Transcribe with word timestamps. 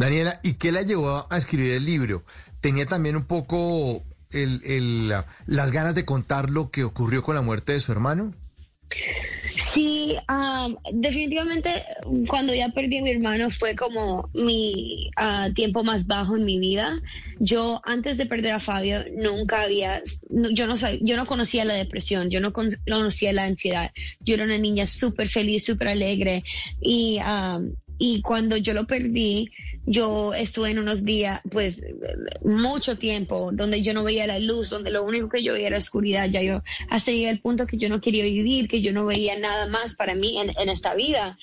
Daniela, 0.00 0.40
¿y 0.42 0.54
qué 0.54 0.72
la 0.72 0.80
llevó 0.80 1.26
a 1.28 1.36
escribir 1.36 1.74
el 1.74 1.84
libro? 1.84 2.24
¿Tenía 2.62 2.86
también 2.86 3.16
un 3.16 3.24
poco 3.24 4.02
el, 4.32 5.08
las 5.46 5.72
ganas 5.72 5.94
de 5.94 6.06
contar 6.06 6.48
lo 6.48 6.70
que 6.70 6.84
ocurrió 6.84 7.22
con 7.22 7.34
la 7.34 7.42
muerte 7.42 7.72
de 7.72 7.80
su 7.80 7.92
hermano? 7.92 8.34
Sí, 9.58 10.16
definitivamente 10.92 11.84
cuando 12.28 12.54
ya 12.54 12.70
perdí 12.70 12.98
a 12.98 13.02
mi 13.02 13.10
hermano 13.10 13.50
fue 13.50 13.76
como 13.76 14.30
mi 14.32 15.10
ah, 15.16 15.50
tiempo 15.54 15.84
más 15.84 16.06
bajo 16.06 16.34
en 16.34 16.46
mi 16.46 16.58
vida. 16.58 16.98
Yo 17.38 17.82
antes 17.84 18.16
de 18.16 18.24
perder 18.24 18.54
a 18.54 18.60
Fabio 18.60 19.04
nunca 19.14 19.62
había, 19.62 20.02
yo 20.30 20.66
no 20.66 20.76
yo 21.02 21.16
no 21.16 21.26
conocía 21.26 21.66
la 21.66 21.74
depresión, 21.74 22.30
yo 22.30 22.40
no 22.40 22.54
conocía 22.54 23.34
la 23.34 23.44
ansiedad. 23.44 23.90
Yo 24.20 24.34
era 24.34 24.44
una 24.44 24.58
niña 24.58 24.86
súper 24.86 25.28
feliz, 25.28 25.64
súper 25.64 25.88
alegre 25.88 26.42
y 26.80 27.18
y 28.02 28.22
cuando 28.22 28.56
yo 28.56 28.72
lo 28.72 28.86
perdí, 28.86 29.50
yo 29.90 30.34
estuve 30.34 30.70
en 30.70 30.78
unos 30.78 31.02
días, 31.02 31.40
pues 31.50 31.84
mucho 32.44 32.96
tiempo, 32.96 33.50
donde 33.52 33.82
yo 33.82 33.92
no 33.92 34.04
veía 34.04 34.24
la 34.28 34.38
luz, 34.38 34.70
donde 34.70 34.92
lo 34.92 35.02
único 35.02 35.28
que 35.28 35.42
yo 35.42 35.54
veía 35.54 35.66
era 35.66 35.78
oscuridad. 35.78 36.28
Ya 36.30 36.40
yo 36.42 36.62
hasta 36.88 37.10
llegué 37.10 37.28
al 37.28 37.40
punto 37.40 37.66
que 37.66 37.76
yo 37.76 37.88
no 37.88 38.00
quería 38.00 38.22
vivir, 38.22 38.68
que 38.68 38.82
yo 38.82 38.92
no 38.92 39.04
veía 39.04 39.36
nada 39.36 39.66
más 39.66 39.96
para 39.96 40.14
mí 40.14 40.38
en, 40.38 40.68
esta 40.68 40.94
vida. 40.94 41.36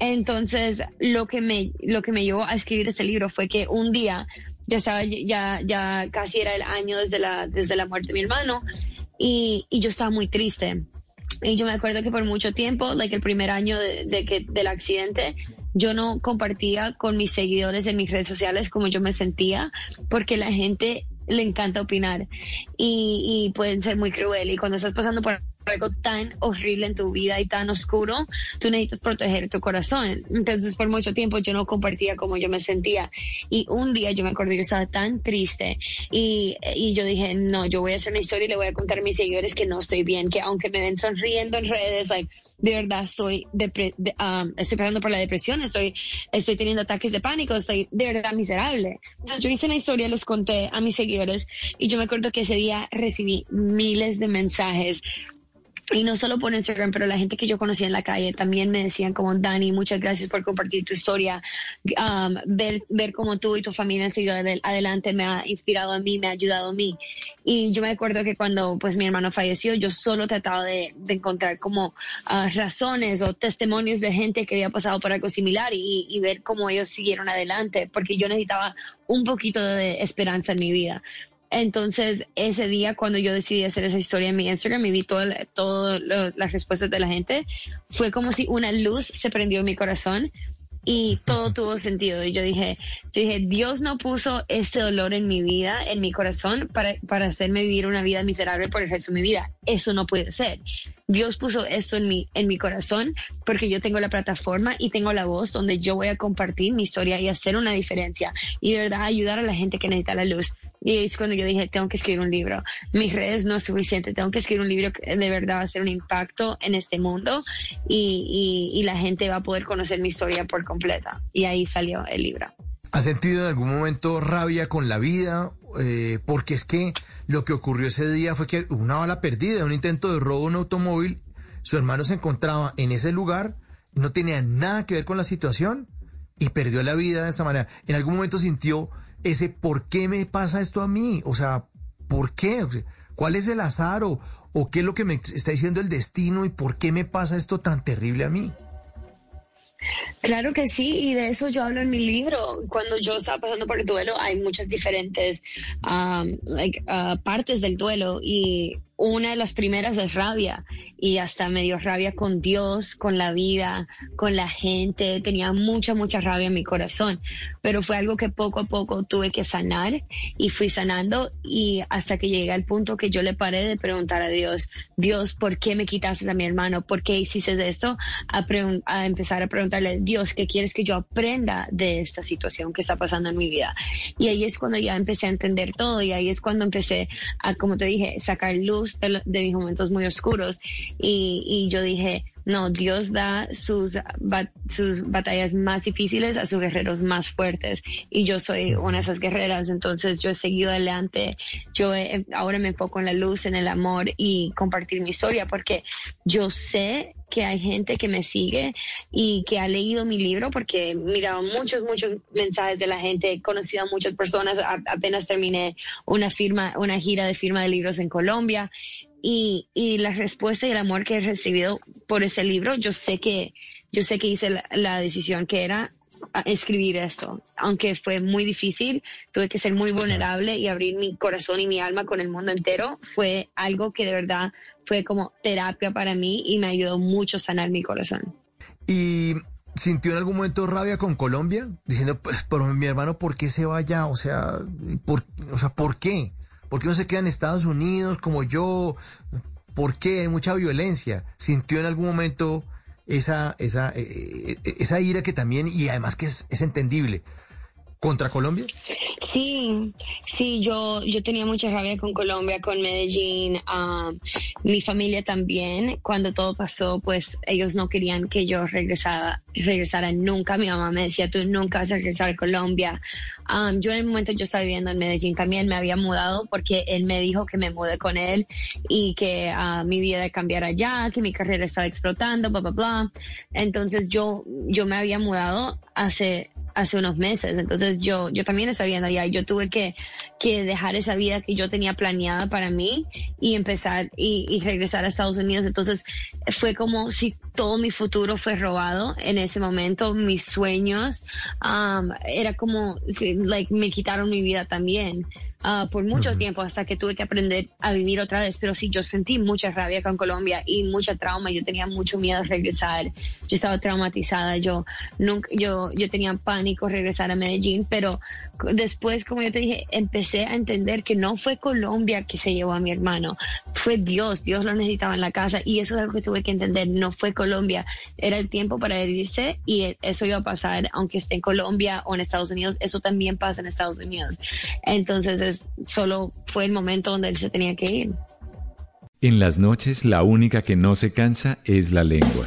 Entonces, 0.00 0.82
lo 0.98 1.26
que 1.26 1.40
me, 1.40 1.72
lo 1.80 2.02
que 2.02 2.12
me 2.12 2.24
llevó 2.24 2.44
a 2.44 2.54
escribir 2.54 2.90
ese 2.90 3.04
libro 3.04 3.30
fue 3.30 3.48
que 3.48 3.66
un 3.68 3.90
día, 3.90 4.26
ya 4.66 4.76
estaba, 4.76 5.02
ya, 5.04 5.62
ya 5.64 6.06
casi 6.10 6.40
era 6.40 6.54
el 6.54 6.62
año 6.62 6.98
desde 6.98 7.18
la, 7.18 7.46
desde 7.46 7.74
la 7.74 7.86
muerte 7.86 8.08
de 8.08 8.14
mi 8.14 8.20
hermano, 8.20 8.62
y, 9.18 9.66
yo 9.70 9.88
estaba 9.88 10.10
muy 10.10 10.28
triste. 10.28 10.82
Y 11.40 11.56
yo 11.56 11.64
me 11.64 11.72
acuerdo 11.72 12.02
que 12.02 12.10
por 12.10 12.26
mucho 12.26 12.52
tiempo, 12.52 12.92
like 12.92 13.16
el 13.16 13.22
primer 13.22 13.48
año 13.48 13.78
de 13.78 14.26
que, 14.26 14.44
del 14.46 14.66
accidente, 14.66 15.36
yo 15.74 15.92
no 15.92 16.20
compartía 16.20 16.94
con 16.94 17.16
mis 17.16 17.32
seguidores 17.32 17.86
en 17.86 17.96
mis 17.96 18.10
redes 18.10 18.28
sociales 18.28 18.70
como 18.70 18.86
yo 18.86 19.00
me 19.00 19.12
sentía, 19.12 19.72
porque 20.08 20.36
la 20.36 20.52
gente 20.52 21.06
le 21.26 21.42
encanta 21.42 21.80
opinar 21.80 22.28
y, 22.76 23.46
y 23.46 23.52
pueden 23.52 23.82
ser 23.82 23.96
muy 23.96 24.12
cruel. 24.12 24.50
Y 24.50 24.56
cuando 24.56 24.76
estás 24.76 24.94
pasando 24.94 25.20
por 25.20 25.40
algo 25.66 25.90
tan 26.02 26.34
horrible 26.40 26.86
en 26.86 26.94
tu 26.94 27.10
vida 27.12 27.40
y 27.40 27.46
tan 27.46 27.70
oscuro, 27.70 28.26
tú 28.58 28.70
necesitas 28.70 29.00
proteger 29.00 29.48
tu 29.48 29.60
corazón. 29.60 30.24
Entonces, 30.30 30.76
por 30.76 30.88
mucho 30.88 31.14
tiempo 31.14 31.38
yo 31.38 31.52
no 31.52 31.66
compartía 31.66 32.16
como 32.16 32.36
yo 32.36 32.48
me 32.48 32.60
sentía. 32.60 33.10
Y 33.50 33.66
un 33.68 33.92
día 33.92 34.12
yo 34.12 34.24
me 34.24 34.30
acuerdo, 34.30 34.52
yo 34.52 34.60
estaba 34.60 34.86
tan 34.86 35.20
triste 35.22 35.78
y, 36.10 36.56
y 36.74 36.94
yo 36.94 37.04
dije, 37.04 37.34
no, 37.34 37.66
yo 37.66 37.80
voy 37.80 37.92
a 37.92 37.96
hacer 37.96 38.12
una 38.12 38.20
historia 38.20 38.46
y 38.46 38.48
le 38.48 38.56
voy 38.56 38.66
a 38.66 38.72
contar 38.72 38.98
a 38.98 39.02
mis 39.02 39.16
seguidores 39.16 39.54
que 39.54 39.66
no 39.66 39.78
estoy 39.78 40.02
bien, 40.02 40.28
que 40.28 40.40
aunque 40.40 40.70
me 40.70 40.80
ven 40.80 40.98
sonriendo 40.98 41.58
en 41.58 41.68
redes, 41.68 42.10
like, 42.10 42.30
de 42.58 42.74
verdad 42.74 43.06
soy 43.06 43.46
um, 43.52 44.52
estoy 44.56 44.78
pasando 44.78 45.00
por 45.00 45.10
la 45.10 45.18
depresión, 45.18 45.62
estoy, 45.62 45.94
estoy 46.32 46.56
teniendo 46.56 46.82
ataques 46.82 47.12
de 47.12 47.20
pánico, 47.20 47.54
estoy 47.54 47.88
de 47.90 48.12
verdad 48.12 48.32
miserable. 48.32 49.00
Entonces, 49.18 49.42
yo 49.42 49.50
hice 49.50 49.66
una 49.66 49.76
historia, 49.76 50.08
los 50.08 50.24
conté 50.24 50.70
a 50.72 50.80
mis 50.80 50.96
seguidores 50.96 51.46
y 51.78 51.88
yo 51.88 51.98
me 51.98 52.04
acuerdo 52.04 52.30
que 52.30 52.42
ese 52.42 52.54
día 52.54 52.88
recibí 52.92 53.46
miles 53.50 54.18
de 54.18 54.28
mensajes 54.28 55.02
y 55.92 56.02
no 56.02 56.16
solo 56.16 56.38
por 56.38 56.54
Instagram, 56.54 56.92
pero 56.92 57.06
la 57.06 57.18
gente 57.18 57.36
que 57.36 57.46
yo 57.46 57.58
conocía 57.58 57.86
en 57.86 57.92
la 57.92 58.02
calle 58.02 58.32
también 58.32 58.70
me 58.70 58.82
decían 58.82 59.12
como, 59.12 59.34
Dani, 59.34 59.70
muchas 59.72 60.00
gracias 60.00 60.30
por 60.30 60.42
compartir 60.42 60.84
tu 60.84 60.94
historia. 60.94 61.42
Um, 61.84 62.36
ver, 62.46 62.82
ver 62.88 63.12
cómo 63.12 63.38
tú 63.38 63.56
y 63.56 63.62
tu 63.62 63.70
familia 63.72 64.06
han 64.06 64.12
seguido 64.12 64.34
adelante 64.34 65.12
me 65.12 65.24
ha 65.24 65.42
inspirado 65.46 65.92
a 65.92 65.98
mí, 65.98 66.18
me 66.18 66.28
ha 66.28 66.30
ayudado 66.30 66.70
a 66.70 66.72
mí. 66.72 66.96
Y 67.44 67.72
yo 67.72 67.82
me 67.82 67.90
acuerdo 67.90 68.24
que 68.24 68.34
cuando 68.34 68.78
pues 68.78 68.96
mi 68.96 69.04
hermano 69.04 69.30
falleció, 69.30 69.74
yo 69.74 69.90
solo 69.90 70.26
trataba 70.26 70.64
de, 70.64 70.94
encontrar 71.08 71.58
como 71.58 71.88
uh, 71.88 72.48
razones 72.54 73.20
o 73.20 73.34
testimonios 73.34 74.00
de 74.00 74.10
gente 74.10 74.46
que 74.46 74.54
había 74.54 74.70
pasado 74.70 74.98
por 75.00 75.12
algo 75.12 75.28
similar 75.28 75.72
y, 75.74 76.06
y 76.08 76.20
ver 76.20 76.42
cómo 76.42 76.70
ellos 76.70 76.88
siguieron 76.88 77.28
adelante, 77.28 77.90
porque 77.92 78.16
yo 78.16 78.28
necesitaba 78.28 78.74
un 79.06 79.24
poquito 79.24 79.62
de 79.62 80.02
esperanza 80.02 80.52
en 80.52 80.60
mi 80.60 80.72
vida. 80.72 81.02
Entonces, 81.54 82.26
ese 82.34 82.66
día 82.66 82.96
cuando 82.96 83.16
yo 83.16 83.32
decidí 83.32 83.62
hacer 83.62 83.84
esa 83.84 83.98
historia 83.98 84.30
en 84.30 84.36
mi 84.36 84.48
Instagram 84.48 84.84
y 84.86 84.90
vi 84.90 85.02
todas 85.02 86.00
las 86.34 86.52
respuestas 86.52 86.90
de 86.90 86.98
la 86.98 87.06
gente, 87.06 87.46
fue 87.90 88.10
como 88.10 88.32
si 88.32 88.46
una 88.48 88.72
luz 88.72 89.06
se 89.06 89.30
prendió 89.30 89.60
en 89.60 89.64
mi 89.64 89.76
corazón 89.76 90.32
y 90.84 91.20
todo 91.24 91.52
tuvo 91.52 91.78
sentido. 91.78 92.24
Y 92.24 92.32
yo 92.32 92.42
dije, 92.42 92.76
dije, 93.12 93.38
Dios 93.46 93.80
no 93.80 93.98
puso 93.98 94.44
este 94.48 94.80
dolor 94.80 95.14
en 95.14 95.28
mi 95.28 95.42
vida, 95.42 95.78
en 95.86 96.00
mi 96.00 96.10
corazón, 96.10 96.68
para, 96.72 96.96
para 97.06 97.26
hacerme 97.26 97.62
vivir 97.62 97.86
una 97.86 98.02
vida 98.02 98.24
miserable 98.24 98.68
por 98.68 98.82
el 98.82 98.90
resto 98.90 99.12
de 99.12 99.20
mi 99.20 99.22
vida. 99.22 99.52
Eso 99.64 99.94
no 99.94 100.06
puede 100.06 100.32
ser. 100.32 100.58
Dios 101.06 101.36
puso 101.36 101.66
esto 101.66 101.96
en 101.96 102.08
mi, 102.08 102.28
en 102.34 102.46
mi 102.46 102.56
corazón 102.56 103.14
porque 103.44 103.68
yo 103.68 103.80
tengo 103.80 104.00
la 104.00 104.08
plataforma 104.08 104.74
y 104.78 104.90
tengo 104.90 105.12
la 105.12 105.26
voz 105.26 105.52
donde 105.52 105.78
yo 105.78 105.94
voy 105.94 106.08
a 106.08 106.16
compartir 106.16 106.72
mi 106.72 106.84
historia 106.84 107.20
y 107.20 107.28
hacer 107.28 107.56
una 107.56 107.72
diferencia 107.72 108.32
y 108.60 108.72
de 108.72 108.80
verdad 108.80 109.02
ayudar 109.02 109.38
a 109.38 109.42
la 109.42 109.54
gente 109.54 109.78
que 109.78 109.88
necesita 109.88 110.14
la 110.14 110.24
luz. 110.24 110.54
Y 110.84 110.98
es 110.98 111.16
cuando 111.16 111.34
yo 111.34 111.46
dije, 111.46 111.66
tengo 111.66 111.88
que 111.88 111.96
escribir 111.96 112.20
un 112.20 112.30
libro. 112.30 112.62
Mis 112.92 113.12
redes 113.14 113.46
no 113.46 113.56
es 113.56 113.64
suficiente, 113.64 114.12
tengo 114.12 114.30
que 114.30 114.40
escribir 114.40 114.60
un 114.60 114.68
libro 114.68 114.92
que 114.92 115.16
de 115.16 115.30
verdad 115.30 115.56
va 115.56 115.60
a 115.60 115.64
hacer 115.64 115.80
un 115.80 115.88
impacto 115.88 116.58
en 116.60 116.74
este 116.74 117.00
mundo 117.00 117.42
y, 117.88 118.70
y, 118.74 118.82
la 118.82 118.96
gente 118.98 119.30
va 119.30 119.36
a 119.36 119.42
poder 119.42 119.64
conocer 119.64 120.00
mi 120.00 120.08
historia 120.08 120.44
por 120.44 120.62
completa. 120.64 121.22
Y 121.32 121.46
ahí 121.46 121.64
salió 121.64 122.04
el 122.06 122.22
libro. 122.22 122.46
¿Ha 122.92 123.00
sentido 123.00 123.42
en 123.42 123.48
algún 123.48 123.70
momento 123.70 124.20
rabia 124.20 124.68
con 124.68 124.90
la 124.90 124.98
vida? 124.98 125.52
Eh, 125.80 126.18
porque 126.26 126.52
es 126.52 126.64
que 126.64 126.92
lo 127.26 127.44
que 127.44 127.54
ocurrió 127.54 127.88
ese 127.88 128.08
día 128.10 128.36
fue 128.36 128.46
que 128.46 128.66
una 128.68 128.96
bala 128.96 129.22
perdida, 129.22 129.64
un 129.64 129.72
intento 129.72 130.12
de 130.12 130.20
robo 130.20 130.42
en 130.42 130.54
un 130.54 130.56
automóvil, 130.56 131.22
su 131.62 131.78
hermano 131.78 132.04
se 132.04 132.14
encontraba 132.14 132.74
en 132.76 132.92
ese 132.92 133.10
lugar, 133.10 133.56
no 133.94 134.12
tenía 134.12 134.42
nada 134.42 134.84
que 134.84 134.94
ver 134.94 135.04
con 135.06 135.16
la 135.16 135.24
situación 135.24 135.88
y 136.38 136.50
perdió 136.50 136.82
la 136.82 136.94
vida 136.94 137.24
de 137.24 137.30
esta 137.30 137.42
manera. 137.42 137.68
En 137.86 137.96
algún 137.96 138.16
momento 138.16 138.38
sintió 138.38 138.90
ese 139.24 139.48
¿por 139.48 139.88
qué 139.88 140.08
me 140.08 140.24
pasa 140.26 140.60
esto 140.60 140.80
a 140.80 140.88
mí? 140.88 141.22
O 141.24 141.34
sea, 141.34 141.66
¿por 142.08 142.32
qué? 142.32 142.66
¿Cuál 143.14 143.36
es 143.36 143.48
el 143.48 143.60
azar 143.60 144.04
o, 144.04 144.20
o 144.52 144.70
qué 144.70 144.80
es 144.80 144.84
lo 144.84 144.94
que 144.94 145.04
me 145.04 145.14
está 145.14 145.50
diciendo 145.50 145.80
el 145.80 145.88
destino 145.88 146.44
y 146.44 146.50
por 146.50 146.76
qué 146.76 146.92
me 146.92 147.04
pasa 147.04 147.36
esto 147.36 147.60
tan 147.60 147.84
terrible 147.84 148.24
a 148.24 148.30
mí? 148.30 148.52
Claro 150.22 150.54
que 150.54 150.66
sí, 150.66 151.10
y 151.10 151.14
de 151.14 151.28
eso 151.28 151.48
yo 151.48 151.62
hablo 151.62 151.82
en 151.82 151.90
mi 151.90 151.98
libro. 151.98 152.62
Cuando 152.68 152.98
yo 152.98 153.16
estaba 153.16 153.40
pasando 153.40 153.66
por 153.66 153.78
el 153.78 153.86
duelo, 153.86 154.18
hay 154.18 154.40
muchas 154.40 154.68
diferentes 154.68 155.42
uh, 155.82 157.18
partes 157.22 157.60
del 157.60 157.76
duelo 157.76 158.20
y 158.22 158.78
una 158.96 159.30
de 159.30 159.36
las 159.36 159.52
primeras 159.52 159.98
es 159.98 160.14
rabia 160.14 160.64
y 160.96 161.18
hasta 161.18 161.48
me 161.48 161.62
dio 161.62 161.78
rabia 161.78 162.12
con 162.12 162.40
Dios, 162.40 162.94
con 162.94 163.18
la 163.18 163.32
vida, 163.32 163.88
con 164.16 164.36
la 164.36 164.48
gente. 164.48 165.20
Tenía 165.20 165.52
mucha, 165.52 165.94
mucha 165.94 166.20
rabia 166.20 166.46
en 166.46 166.54
mi 166.54 166.64
corazón, 166.64 167.20
pero 167.60 167.82
fue 167.82 167.96
algo 167.96 168.16
que 168.16 168.28
poco 168.28 168.60
a 168.60 168.64
poco 168.64 169.02
tuve 169.02 169.30
que 169.30 169.44
sanar 169.44 170.04
y 170.38 170.50
fui 170.50 170.70
sanando 170.70 171.32
y 171.42 171.82
hasta 171.90 172.16
que 172.16 172.28
llegué 172.28 172.52
al 172.52 172.64
punto 172.64 172.96
que 172.96 173.10
yo 173.10 173.22
le 173.22 173.34
paré 173.34 173.64
de 173.66 173.76
preguntar 173.76 174.22
a 174.22 174.28
Dios, 174.28 174.70
Dios, 174.96 175.34
¿por 175.34 175.58
qué 175.58 175.74
me 175.74 175.86
quitaste 175.86 176.30
a 176.30 176.34
mi 176.34 176.46
hermano? 176.46 176.82
¿Por 176.82 177.02
qué 177.02 177.18
hiciste 177.18 177.68
esto? 177.68 177.98
A, 178.28 178.46
a 178.86 179.06
empezar 179.06 179.42
a 179.42 179.48
preguntarle, 179.48 179.98
Dios, 180.00 180.34
¿qué 180.34 180.46
quieres 180.46 180.72
que 180.72 180.84
yo 180.84 180.96
aprenda 180.96 181.68
de 181.70 182.00
esta 182.00 182.22
situación 182.22 182.72
que 182.72 182.80
está 182.80 182.96
pasando 182.96 183.30
en 183.30 183.36
mi 183.36 183.50
vida? 183.50 183.74
Y 184.18 184.28
ahí 184.28 184.44
es 184.44 184.58
cuando 184.58 184.78
ya 184.78 184.96
empecé 184.96 185.26
a 185.26 185.30
entender 185.30 185.72
todo 185.72 186.00
y 186.00 186.12
ahí 186.12 186.28
es 186.28 186.40
cuando 186.40 186.64
empecé 186.64 187.08
a, 187.40 187.54
como 187.54 187.76
te 187.76 187.86
dije, 187.86 188.20
sacar 188.20 188.54
luz 188.54 188.83
de, 189.00 189.22
mis 189.24 189.54
momentos 189.54 189.90
muy 189.90 190.06
oscuros. 190.06 190.60
Y, 190.98 191.42
y 191.46 191.68
yo 191.68 191.82
dije, 191.82 192.24
no, 192.44 192.70
Dios 192.70 193.12
da 193.12 193.48
sus, 193.52 193.96
sus 194.68 195.10
batallas 195.10 195.54
más 195.54 195.84
difíciles 195.84 196.36
a 196.36 196.46
sus 196.46 196.60
guerreros 196.60 197.00
más 197.00 197.30
fuertes. 197.30 197.82
Y 198.10 198.24
yo 198.24 198.40
soy 198.40 198.74
una 198.74 198.98
de 198.98 199.00
esas 199.00 199.20
guerreras, 199.20 199.68
entonces 199.68 200.20
yo 200.20 200.30
he 200.30 200.34
seguido 200.34 200.70
adelante, 200.70 201.36
yo 201.74 201.92
ahora 202.34 202.58
me 202.58 202.68
enfoco 202.68 202.98
en 202.98 203.06
la 203.06 203.12
luz, 203.12 203.46
en 203.46 203.54
el 203.54 203.68
amor 203.68 204.10
y 204.16 204.52
compartir 204.56 205.00
mi 205.00 205.10
historia 205.10 205.46
porque 205.46 205.84
yo 206.24 206.50
sé 206.50 207.14
que 207.30 207.44
hay 207.44 207.58
gente 207.58 207.96
que 207.96 208.08
me 208.08 208.22
sigue 208.22 208.74
y 209.10 209.44
que 209.44 209.58
ha 209.58 209.66
leído 209.66 210.04
mi 210.04 210.18
libro 210.18 210.50
porque 210.50 210.90
he 210.90 210.94
mirado 210.94 211.42
muchos, 211.42 211.82
muchos 211.82 212.12
mensajes 212.34 212.78
de 212.78 212.86
la 212.86 212.98
gente, 212.98 213.32
he 213.32 213.42
conocido 213.42 213.84
a 213.84 213.86
muchas 213.86 214.14
personas, 214.14 214.58
apenas 214.86 215.26
terminé 215.26 215.76
una 216.04 216.30
firma, 216.30 216.74
una 216.76 217.00
gira 217.00 217.26
de 217.26 217.34
firma 217.34 217.62
de 217.62 217.68
libros 217.68 217.98
en 217.98 218.08
Colombia 218.08 218.70
y, 219.26 219.70
y 219.72 219.96
la 219.96 220.10
respuesta 220.10 220.66
y 220.66 220.72
el 220.72 220.76
amor 220.76 221.04
que 221.04 221.16
he 221.16 221.20
recibido 221.20 221.80
por 222.06 222.22
ese 222.22 222.44
libro, 222.44 222.74
yo 222.74 222.92
sé 222.92 223.18
que, 223.18 223.54
yo 223.90 224.02
sé 224.02 224.18
que 224.18 224.26
hice 224.26 224.62
la, 224.70 224.98
decisión 224.98 225.46
que 225.46 225.64
era 225.64 225.94
escribir 226.44 226.98
esto. 226.98 227.42
Aunque 227.56 227.94
fue 227.94 228.20
muy 228.20 228.44
difícil, 228.44 229.02
tuve 229.32 229.48
que 229.48 229.58
ser 229.58 229.72
muy 229.72 229.92
vulnerable 229.92 230.58
y 230.58 230.68
abrir 230.68 230.98
mi 230.98 231.16
corazón 231.16 231.58
y 231.58 231.66
mi 231.66 231.80
alma 231.80 232.04
con 232.04 232.20
el 232.20 232.28
mundo 232.28 232.52
entero. 232.52 232.98
Fue 233.00 233.48
algo 233.54 233.94
que 233.94 234.04
de 234.04 234.12
verdad 234.12 234.52
fue 234.84 235.04
como 235.04 235.32
terapia 235.42 235.90
para 235.90 236.14
mí 236.14 236.42
y 236.44 236.58
me 236.58 236.66
ayudó 236.66 236.98
mucho 236.98 237.38
a 237.38 237.40
sanar 237.40 237.70
mi 237.70 237.82
corazón. 237.82 238.36
¿Y 238.86 239.36
sintió 239.74 240.12
en 240.12 240.18
algún 240.18 240.36
momento 240.36 240.66
rabia 240.66 240.98
con 240.98 241.14
Colombia? 241.14 241.66
Diciendo, 241.86 242.20
pues, 242.20 242.44
por 242.44 242.62
mi 242.74 242.84
hermano, 242.84 243.18
¿por 243.18 243.36
qué 243.36 243.48
se 243.48 243.64
vaya? 243.64 244.06
O 244.06 244.16
sea, 244.16 244.58
¿por, 245.06 245.24
o 245.50 245.56
sea, 245.56 245.70
¿por 245.70 245.98
qué? 245.98 246.34
¿Por 246.74 246.80
qué 246.80 246.88
no 246.88 246.94
se 246.96 247.06
queda 247.06 247.20
en 247.20 247.28
Estados 247.28 247.66
Unidos 247.66 248.18
como 248.18 248.42
yo? 248.42 248.96
¿Por 249.74 249.94
qué 249.96 250.22
hay 250.22 250.28
mucha 250.28 250.54
violencia? 250.54 251.24
¿Sintió 251.38 251.78
en 251.78 251.86
algún 251.86 252.06
momento 252.06 252.64
esa, 253.06 253.54
esa, 253.60 253.92
eh, 253.94 254.58
eh, 254.64 254.74
esa 254.80 254.98
ira 254.98 255.22
que 255.22 255.32
también, 255.32 255.68
y 255.68 255.88
además 255.88 256.16
que 256.16 256.26
es, 256.26 256.46
entendible, 256.50 257.22
contra 258.04 258.28
Colombia? 258.28 258.66
Sí, 259.22 259.94
sí, 260.26 260.60
yo, 260.60 261.02
yo 261.04 261.22
tenía 261.22 261.46
mucha 261.46 261.70
rabia 261.70 261.96
con 261.96 262.12
Colombia, 262.12 262.60
con 262.60 262.82
Medellín, 262.82 263.58
mi 264.62 264.82
familia 264.82 265.22
también. 265.22 265.98
Cuando 266.02 266.34
todo 266.34 266.54
pasó, 266.54 267.00
pues 267.00 267.38
ellos 267.46 267.74
no 267.74 267.88
querían 267.88 268.28
que 268.28 268.44
yo 268.44 268.66
regresara, 268.66 269.42
regresara 269.54 270.12
nunca. 270.12 270.58
Mi 270.58 270.66
mamá 270.66 270.90
me 270.90 271.04
decía, 271.04 271.30
tú 271.30 271.42
nunca 271.46 271.78
vas 271.78 271.92
a 271.92 271.94
regresar 271.94 272.28
a 272.28 272.36
Colombia. 272.36 273.00
yo 273.78 273.92
en 273.92 273.96
el 273.96 274.04
momento 274.04 274.32
yo 274.32 274.44
estaba 274.44 274.64
viviendo 274.64 274.90
en 274.90 274.98
Medellín 274.98 275.34
también, 275.34 275.66
me 275.66 275.76
había 275.76 275.96
mudado 275.96 276.44
porque 276.50 276.84
él 276.86 277.04
me 277.04 277.22
dijo 277.22 277.46
que 277.46 277.56
me 277.56 277.70
mude 277.70 277.96
con 277.96 278.18
él 278.18 278.46
y 278.90 279.14
que 279.14 279.50
uh, 279.50 279.82
mi 279.86 280.00
vida 280.00 280.28
cambiara 280.28 280.66
allá, 280.66 281.10
que 281.10 281.22
mi 281.22 281.32
carrera 281.32 281.64
estaba 281.64 281.86
explotando, 281.86 282.50
bla, 282.50 282.60
bla, 282.60 282.70
bla. 282.70 283.12
Entonces 283.54 284.08
yo, 284.08 284.44
yo 284.68 284.84
me 284.84 284.96
había 284.96 285.18
mudado 285.18 285.78
hace 285.94 286.50
hace 286.74 286.98
unos 286.98 287.16
meses. 287.16 287.56
Entonces 287.56 287.98
yo, 287.98 288.28
yo 288.30 288.44
también 288.44 288.68
estaba 288.68 288.86
viendo 288.86 289.06
allá. 289.06 289.26
Yo 289.26 289.44
tuve 289.44 289.70
que, 289.70 289.94
que 290.38 290.64
dejar 290.64 290.96
esa 290.96 291.14
vida 291.14 291.40
que 291.40 291.54
yo 291.54 291.70
tenía 291.70 291.94
planeada 291.94 292.48
para 292.48 292.70
mí 292.70 293.06
y 293.40 293.54
empezar 293.54 294.10
y, 294.16 294.60
regresar 294.64 295.04
a 295.04 295.08
Estados 295.08 295.36
Unidos. 295.36 295.66
Entonces 295.66 296.04
fue 296.52 296.74
como 296.74 297.10
si 297.10 297.36
todo 297.54 297.78
mi 297.78 297.90
futuro 297.90 298.36
fue 298.38 298.56
robado 298.56 299.14
en 299.18 299.38
ese 299.38 299.60
momento, 299.60 300.14
mis 300.14 300.44
sueños. 300.44 301.24
Um, 301.64 302.10
era 302.26 302.54
como, 302.54 302.98
like, 303.20 303.72
me 303.72 303.90
quitaron 303.90 304.30
mi 304.30 304.42
vida 304.42 304.64
también. 304.64 305.26
Ah, 305.62 305.88
por 305.90 306.04
mucho 306.04 306.36
tiempo 306.36 306.60
hasta 306.60 306.84
que 306.84 306.96
tuve 306.96 307.14
que 307.14 307.22
aprender 307.22 307.68
a 307.80 307.92
vivir 307.92 308.20
otra 308.20 308.40
vez. 308.40 308.58
Pero 308.58 308.74
sí, 308.74 308.90
yo 308.90 309.02
sentí 309.02 309.38
mucha 309.38 309.70
rabia 309.70 310.02
con 310.02 310.16
Colombia 310.16 310.62
y 310.66 310.84
mucha 310.84 311.14
trauma. 311.16 311.50
Yo 311.50 311.64
tenía 311.64 311.86
mucho 311.86 312.18
miedo 312.18 312.42
de 312.42 312.48
regresar. 312.48 313.06
Yo 313.48 313.56
estaba 313.56 313.78
traumatizada. 313.78 314.58
Yo 314.58 314.84
nunca, 315.18 315.48
yo, 315.52 315.90
yo 315.96 316.10
tenía 316.10 316.34
pánico 316.34 316.88
regresar 316.88 317.30
a 317.30 317.36
Medellín, 317.36 317.86
pero 317.88 318.20
después, 318.72 319.24
como 319.24 319.42
yo 319.42 319.50
te 319.52 319.60
dije, 319.60 319.86
empecé 319.90 320.44
a 320.44 320.54
entender 320.54 321.02
que 321.02 321.16
no 321.16 321.36
fue 321.36 321.56
Colombia 321.56 322.24
que 322.24 322.38
se 322.38 322.54
llevó 322.54 322.72
a 322.72 322.80
mi 322.80 322.92
hermano, 322.92 323.36
fue 323.74 323.96
Dios. 323.96 324.44
Dios 324.44 324.64
lo 324.64 324.74
necesitaba 324.74 325.14
en 325.14 325.20
la 325.20 325.32
casa 325.32 325.60
y 325.64 325.80
eso 325.80 325.94
es 325.94 326.00
algo 326.00 326.12
que 326.12 326.22
tuve 326.22 326.42
que 326.42 326.50
entender. 326.50 326.88
No 326.88 327.12
fue 327.12 327.32
Colombia. 327.32 327.86
Era 328.16 328.38
el 328.38 328.50
tiempo 328.50 328.78
para 328.78 329.02
irse 329.02 329.60
y 329.66 329.96
eso 330.02 330.26
iba 330.26 330.38
a 330.38 330.42
pasar, 330.42 330.88
aunque 330.92 331.18
esté 331.18 331.36
en 331.36 331.40
Colombia 331.40 332.02
o 332.04 332.14
en 332.14 332.20
Estados 332.20 332.50
Unidos. 332.50 332.76
Eso 332.80 333.00
también 333.00 333.38
pasa 333.38 333.60
en 333.60 333.66
Estados 333.66 333.98
Unidos. 333.98 334.36
Entonces, 334.82 335.40
solo 335.86 336.32
fue 336.46 336.64
el 336.64 336.72
momento 336.72 337.10
donde 337.10 337.28
él 337.28 337.36
se 337.36 337.50
tenía 337.50 337.74
que 337.74 337.86
ir. 337.86 338.12
En 339.20 339.38
las 339.38 339.58
noches 339.58 340.04
la 340.04 340.22
única 340.22 340.62
que 340.62 340.76
no 340.76 340.94
se 340.96 341.12
cansa 341.12 341.58
es 341.64 341.92
la 341.92 342.04
lengua. 342.04 342.46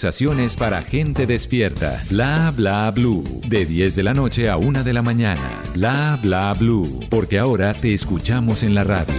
Conversaciones 0.01 0.55
para 0.55 0.81
gente 0.81 1.27
despierta. 1.27 2.01
Bla 2.09 2.51
bla 2.57 2.89
blue. 2.89 3.23
De 3.47 3.67
10 3.67 3.93
de 3.93 4.01
la 4.01 4.15
noche 4.15 4.49
a 4.49 4.57
1 4.57 4.83
de 4.83 4.93
la 4.93 5.03
mañana. 5.03 5.61
Bla 5.75 6.17
bla 6.19 6.51
blue. 6.57 7.01
Porque 7.11 7.37
ahora 7.37 7.75
te 7.75 7.93
escuchamos 7.93 8.63
en 8.63 8.73
la 8.73 8.83
radio. 8.83 9.13